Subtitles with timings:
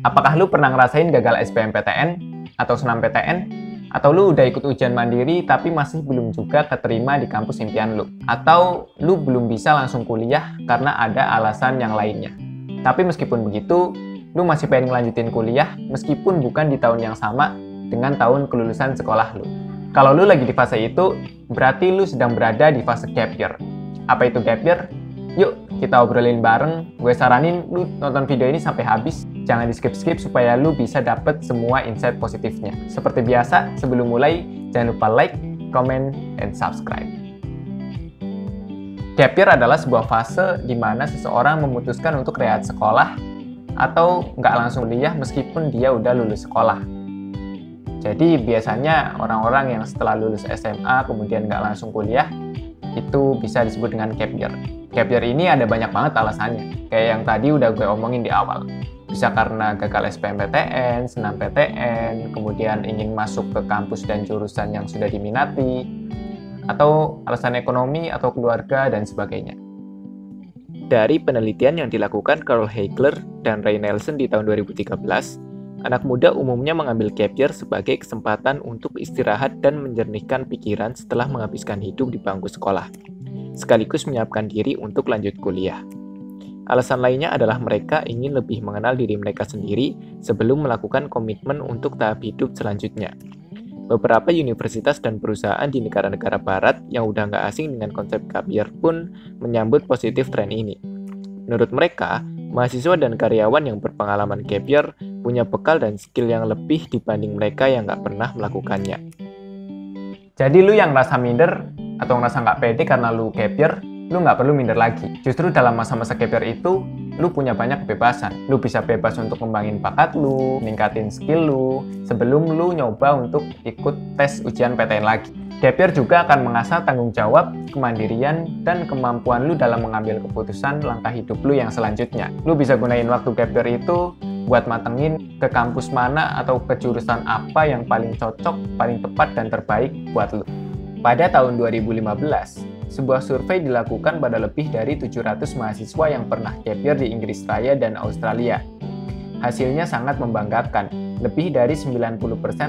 [0.00, 2.08] Apakah lu pernah ngerasain gagal SBMPTN
[2.56, 3.52] atau senam PTN?
[3.92, 8.08] Atau lu udah ikut ujian mandiri tapi masih belum juga keterima di kampus impian lu?
[8.24, 12.32] Atau lu belum bisa langsung kuliah karena ada alasan yang lainnya?
[12.80, 13.92] Tapi meskipun begitu,
[14.32, 17.52] lu masih pengen ngelanjutin kuliah meskipun bukan di tahun yang sama
[17.92, 19.44] dengan tahun kelulusan sekolah lu.
[19.92, 21.12] Kalau lu lagi di fase itu,
[21.52, 23.52] berarti lu sedang berada di fase gap year.
[24.08, 24.88] Apa itu gap year?
[25.36, 26.96] Yuk, kita obrolin bareng.
[26.96, 31.42] Gue saranin lu nonton video ini sampai habis Jangan di skip-skip supaya lu bisa dapet
[31.42, 32.70] semua insight positifnya.
[32.86, 35.34] Seperti biasa, sebelum mulai, jangan lupa like,
[35.74, 37.10] comment, and subscribe.
[39.18, 43.18] Gap year adalah sebuah fase di mana seseorang memutuskan untuk rehat sekolah
[43.74, 46.86] atau nggak langsung kuliah meskipun dia udah lulus sekolah.
[48.06, 52.30] Jadi biasanya orang-orang yang setelah lulus SMA kemudian nggak langsung kuliah
[52.94, 54.54] itu bisa disebut dengan gap year.
[54.94, 58.62] Gap year ini ada banyak banget alasannya, kayak yang tadi udah gue omongin di awal
[59.10, 65.10] bisa karena gagal SPMPTN, senam PTN, kemudian ingin masuk ke kampus dan jurusan yang sudah
[65.10, 65.82] diminati,
[66.70, 69.58] atau alasan ekonomi atau keluarga dan sebagainya.
[70.90, 74.94] Dari penelitian yang dilakukan Carl Hegler dan Ray Nelson di tahun 2013,
[75.86, 81.78] anak muda umumnya mengambil gap year sebagai kesempatan untuk istirahat dan menjernihkan pikiran setelah menghabiskan
[81.78, 82.90] hidup di bangku sekolah,
[83.54, 85.78] sekaligus menyiapkan diri untuk lanjut kuliah.
[86.70, 92.22] Alasan lainnya adalah mereka ingin lebih mengenal diri mereka sendiri sebelum melakukan komitmen untuk tahap
[92.22, 93.10] hidup selanjutnya.
[93.90, 98.46] Beberapa universitas dan perusahaan di negara-negara barat yang udah nggak asing dengan konsep gap
[98.78, 99.10] pun
[99.42, 100.78] menyambut positif tren ini.
[101.50, 102.22] Menurut mereka,
[102.54, 104.94] mahasiswa dan karyawan yang berpengalaman gap
[105.26, 109.10] punya bekal dan skill yang lebih dibanding mereka yang nggak pernah melakukannya.
[110.38, 111.66] Jadi lu yang rasa minder
[111.98, 113.58] atau ngerasa nggak pede karena lu gap
[114.10, 115.22] lu nggak perlu minder lagi.
[115.22, 116.82] Justru dalam masa-masa gap itu,
[117.14, 118.50] lu punya banyak kebebasan.
[118.50, 121.66] Lu bisa bebas untuk kembangin bakat lu, ningkatin skill lu,
[122.02, 125.30] sebelum lu nyoba untuk ikut tes ujian PTN lagi.
[125.62, 131.38] Gap juga akan mengasah tanggung jawab, kemandirian, dan kemampuan lu dalam mengambil keputusan langkah hidup
[131.46, 132.34] lu yang selanjutnya.
[132.42, 134.18] Lu bisa gunain waktu gap itu
[134.50, 139.46] buat matengin ke kampus mana atau ke jurusan apa yang paling cocok, paling tepat, dan
[139.46, 140.42] terbaik buat lu.
[141.00, 147.08] Pada tahun 2015, sebuah survei dilakukan pada lebih dari 700 mahasiswa yang pernah gap di
[147.08, 148.60] Inggris Raya dan Australia.
[149.40, 150.92] Hasilnya sangat membanggakan.
[151.24, 152.20] Lebih dari 90%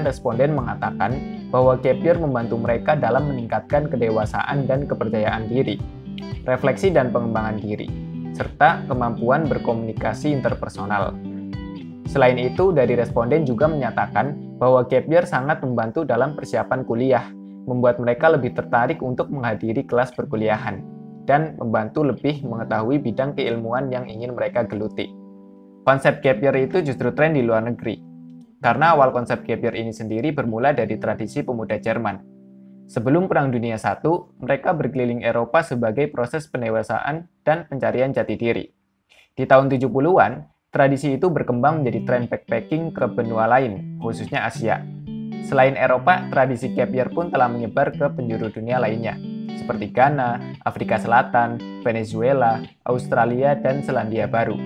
[0.08, 1.12] responden mengatakan
[1.52, 5.76] bahwa gap membantu mereka dalam meningkatkan kedewasaan dan kepercayaan diri,
[6.48, 7.92] refleksi dan pengembangan diri,
[8.32, 11.12] serta kemampuan berkomunikasi interpersonal.
[12.08, 17.28] Selain itu, dari responden juga menyatakan bahwa gap sangat membantu dalam persiapan kuliah,
[17.64, 20.82] membuat mereka lebih tertarik untuk menghadiri kelas perkuliahan
[21.26, 25.10] dan membantu lebih mengetahui bidang keilmuan yang ingin mereka geluti.
[25.82, 27.98] Konsep gap year itu justru tren di luar negeri,
[28.62, 32.22] karena awal konsep gap year ini sendiri bermula dari tradisi pemuda Jerman.
[32.86, 33.96] Sebelum Perang Dunia I,
[34.42, 38.68] mereka berkeliling Eropa sebagai proses pendewasaan dan pencarian jati diri.
[39.32, 40.32] Di tahun 70-an,
[40.68, 44.84] tradisi itu berkembang menjadi tren backpacking ke benua lain, khususnya Asia,
[45.42, 49.18] Selain Eropa, tradisi gap year pun telah menyebar ke penjuru dunia lainnya,
[49.58, 54.56] seperti Ghana, Afrika Selatan, Venezuela, Australia, dan Selandia Baru.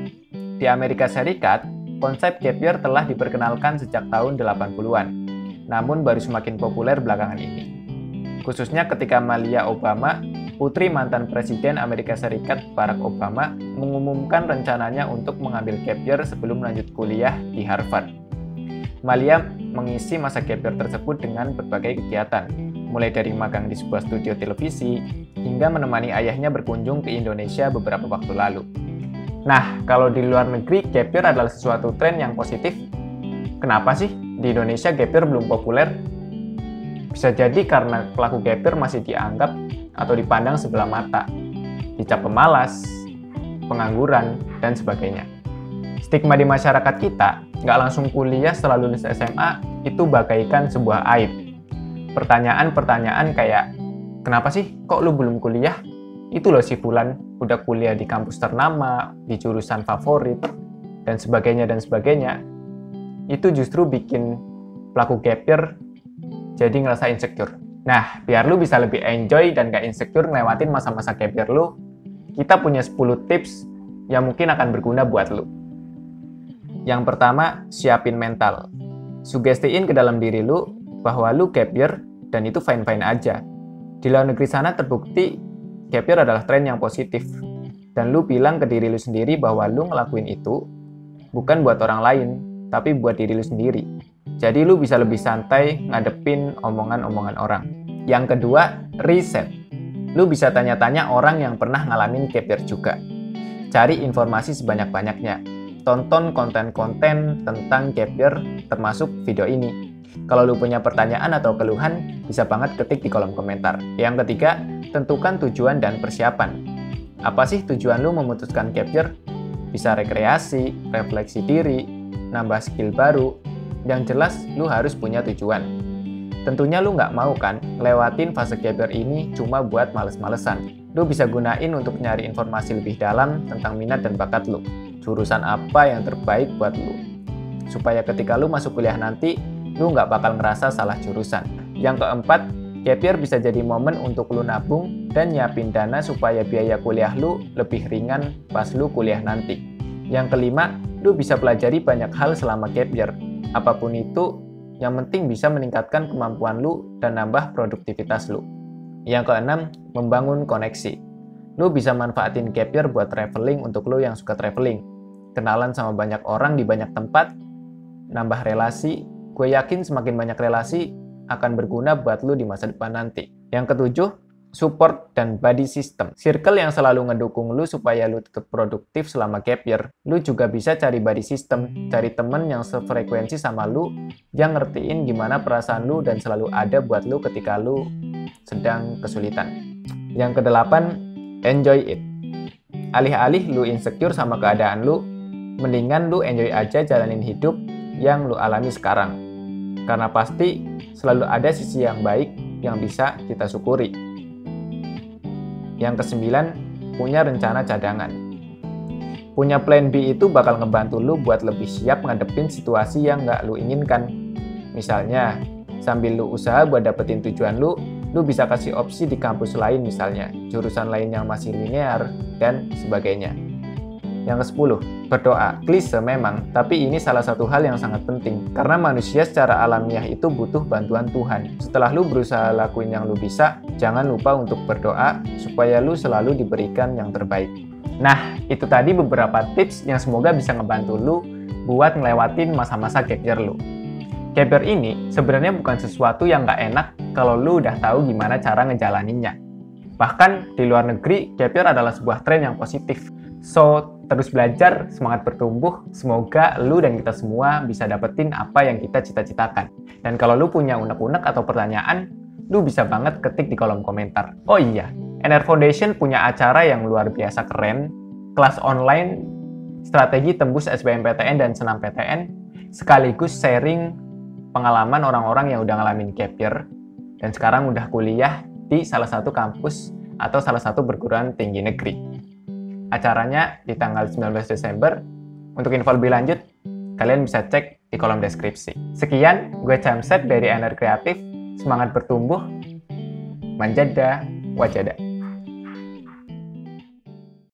[0.57, 1.65] Di Amerika Serikat,
[1.99, 5.09] konsep gap year telah diperkenalkan sejak tahun 80-an,
[5.65, 7.65] namun baru semakin populer belakangan ini.
[8.45, 10.23] Khususnya ketika Malia Obama,
[10.61, 16.89] putri mantan Presiden Amerika Serikat Barack Obama, mengumumkan rencananya untuk mengambil gap year sebelum lanjut
[16.95, 18.26] kuliah di Harvard.
[19.07, 22.51] Malia mengisi masa gap year tersebut dengan berbagai kegiatan,
[22.91, 24.99] mulai dari magang di sebuah studio televisi
[25.39, 28.67] hingga menemani ayahnya berkunjung ke Indonesia beberapa waktu lalu.
[29.47, 32.75] Nah, kalau di luar negeri gap year adalah sesuatu tren yang positif.
[33.63, 34.11] Kenapa sih
[34.43, 35.87] di Indonesia gap year belum populer?
[37.15, 39.55] Bisa jadi karena pelaku gap year masih dianggap
[39.95, 41.31] atau dipandang sebelah mata,
[41.95, 42.83] dicap pemalas,
[43.71, 45.23] pengangguran, dan sebagainya.
[46.03, 51.59] Stigma di masyarakat kita nggak langsung kuliah setelah lulus SMA itu bagaikan sebuah aib.
[52.15, 53.75] Pertanyaan-pertanyaan kayak,
[54.23, 55.75] kenapa sih kok lu belum kuliah?
[56.31, 60.39] Itu loh si Fulan udah kuliah di kampus ternama, di jurusan favorit,
[61.03, 62.39] dan sebagainya dan sebagainya.
[63.27, 64.39] Itu justru bikin
[64.95, 65.75] pelaku gap year
[66.55, 67.51] jadi ngerasa insecure.
[67.83, 71.75] Nah, biar lu bisa lebih enjoy dan gak insecure ngelewatin masa-masa gap year lu,
[72.39, 73.67] kita punya 10 tips
[74.07, 75.66] yang mungkin akan berguna buat lu.
[76.87, 78.71] Yang pertama, siapin mental.
[79.27, 80.71] Sugestiin ke dalam diri lu
[81.03, 81.99] bahwa lu gap year
[82.31, 83.43] dan itu fine-fine aja.
[83.99, 85.35] Di luar negeri sana terbukti
[85.91, 87.27] gap year adalah tren yang positif.
[87.91, 90.63] Dan lu bilang ke diri lu sendiri bahwa lu ngelakuin itu
[91.35, 92.29] bukan buat orang lain,
[92.71, 93.83] tapi buat diri lu sendiri.
[94.39, 97.67] Jadi lu bisa lebih santai ngadepin omongan-omongan orang.
[98.07, 99.51] Yang kedua, riset.
[100.15, 102.95] Lu bisa tanya-tanya orang yang pernah ngalamin gap year juga.
[103.75, 105.56] Cari informasi sebanyak-banyaknya.
[105.87, 108.35] Tonton konten-konten tentang gap year
[108.67, 109.95] termasuk video ini.
[110.27, 113.79] Kalau lu punya pertanyaan atau keluhan, bisa banget ketik di kolom komentar.
[113.95, 114.59] Yang ketiga,
[114.91, 116.59] tentukan tujuan dan persiapan.
[117.23, 119.15] Apa sih tujuan lu memutuskan gap year?
[119.71, 121.87] Bisa rekreasi, refleksi diri,
[122.35, 123.39] nambah skill baru.
[123.87, 125.63] Yang jelas, lu harus punya tujuan.
[126.43, 130.67] Tentunya lu nggak mau kan lewatin fase gap year ini cuma buat males-malesan.
[130.99, 134.59] Lu bisa gunain untuk nyari informasi lebih dalam tentang minat dan bakat lu.
[135.07, 137.23] Jurusan apa yang terbaik buat lu.
[137.71, 139.39] Supaya ketika lu masuk kuliah nanti,
[139.79, 141.47] lu nggak bakal ngerasa salah jurusan.
[141.79, 142.51] Yang keempat,
[142.83, 147.39] gap year bisa jadi momen untuk lu nabung dan nyiapin dana supaya biaya kuliah lu
[147.55, 149.63] lebih ringan pas lu kuliah nanti.
[150.11, 150.75] Yang kelima,
[151.07, 153.15] lu bisa pelajari banyak hal selama gap year.
[153.55, 154.43] Apa pun itu,
[154.83, 158.43] yang penting bisa meningkatkan kemampuan lu dan nambah produktivitas lu.
[159.07, 159.61] Yang keenam,
[159.95, 160.99] membangun koneksi.
[161.57, 164.96] Lu bisa manfaatin gap year buat traveling untuk lu yang suka traveling.
[165.37, 167.37] Kenalan sama banyak orang di banyak tempat,
[168.09, 169.05] nambah relasi.
[169.37, 170.97] Gue yakin semakin banyak relasi
[171.29, 173.29] akan berguna buat lu di masa depan nanti.
[173.53, 174.09] Yang ketujuh,
[174.57, 176.17] support, dan body system.
[176.17, 179.93] Circle yang selalu ngedukung lu supaya lu tetap produktif selama gap year.
[180.09, 183.93] Lu juga bisa cari body system, cari temen yang sefrekuensi sama lu,
[184.33, 187.85] yang ngertiin gimana perasaan lu dan selalu ada buat lu ketika lu
[188.49, 189.53] sedang kesulitan.
[190.17, 190.97] Yang kedelapan,
[191.45, 192.01] enjoy it.
[192.97, 195.16] Alih-alih lu insecure sama keadaan lu,
[195.57, 197.57] mendingan lu enjoy aja jalanin hidup
[197.97, 199.17] yang lu alami sekarang.
[199.89, 200.61] Karena pasti
[200.93, 203.93] selalu ada sisi yang baik yang bisa kita syukuri.
[205.77, 206.47] Yang kesembilan,
[206.97, 208.09] punya rencana cadangan.
[209.37, 213.61] Punya plan B itu bakal ngebantu lu buat lebih siap ngadepin situasi yang nggak lu
[213.61, 214.09] inginkan.
[214.73, 215.37] Misalnya,
[215.85, 217.77] sambil lu usaha buat dapetin tujuan lu,
[218.17, 222.09] lu bisa kasih opsi di kampus lain misalnya, jurusan lain yang masih linear,
[222.41, 223.46] dan sebagainya.
[224.27, 224.71] Yang ke-10,
[225.07, 225.63] berdoa.
[225.63, 228.51] Klise memang, tapi ini salah satu hal yang sangat penting.
[228.51, 231.63] Karena manusia secara alamiah itu butuh bantuan Tuhan.
[231.63, 236.99] Setelah lu berusaha lakuin yang lu bisa, jangan lupa untuk berdoa supaya lu selalu diberikan
[236.99, 237.49] yang terbaik.
[238.03, 241.17] Nah, itu tadi beberapa tips yang semoga bisa ngebantu lu
[241.71, 243.55] buat ngelewatin masa-masa gap lu.
[244.37, 246.87] Gap ini sebenarnya bukan sesuatu yang nggak enak
[247.17, 249.39] kalau lu udah tahu gimana cara ngejalaninnya.
[249.97, 253.16] Bahkan di luar negeri, gap adalah sebuah tren yang positif.
[253.47, 255.87] So, terus belajar, semangat bertumbuh.
[255.95, 259.71] Semoga lu dan kita semua bisa dapetin apa yang kita cita-citakan.
[260.03, 262.11] Dan kalau lu punya unek-unek atau pertanyaan,
[262.51, 264.35] lu bisa banget ketik di kolom komentar.
[264.51, 264.91] Oh iya,
[265.23, 267.87] NR Foundation punya acara yang luar biasa keren,
[268.35, 269.23] kelas online
[269.87, 272.27] strategi tembus SBMPTN dan senam PTN,
[272.75, 273.95] sekaligus sharing
[274.51, 276.67] pengalaman orang-orang yang udah ngalamin gap year
[277.23, 282.16] dan sekarang udah kuliah di salah satu kampus atau salah satu perguruan tinggi negeri.
[282.95, 285.03] Acaranya di tanggal 19 Desember.
[285.57, 286.39] Untuk info lebih lanjut,
[287.01, 288.77] kalian bisa cek di kolom deskripsi.
[288.93, 291.17] Sekian, gue Camset dari NR Kreatif.
[291.57, 292.45] Semangat bertumbuh,
[293.57, 294.21] manjada,
[294.55, 294.93] wajada.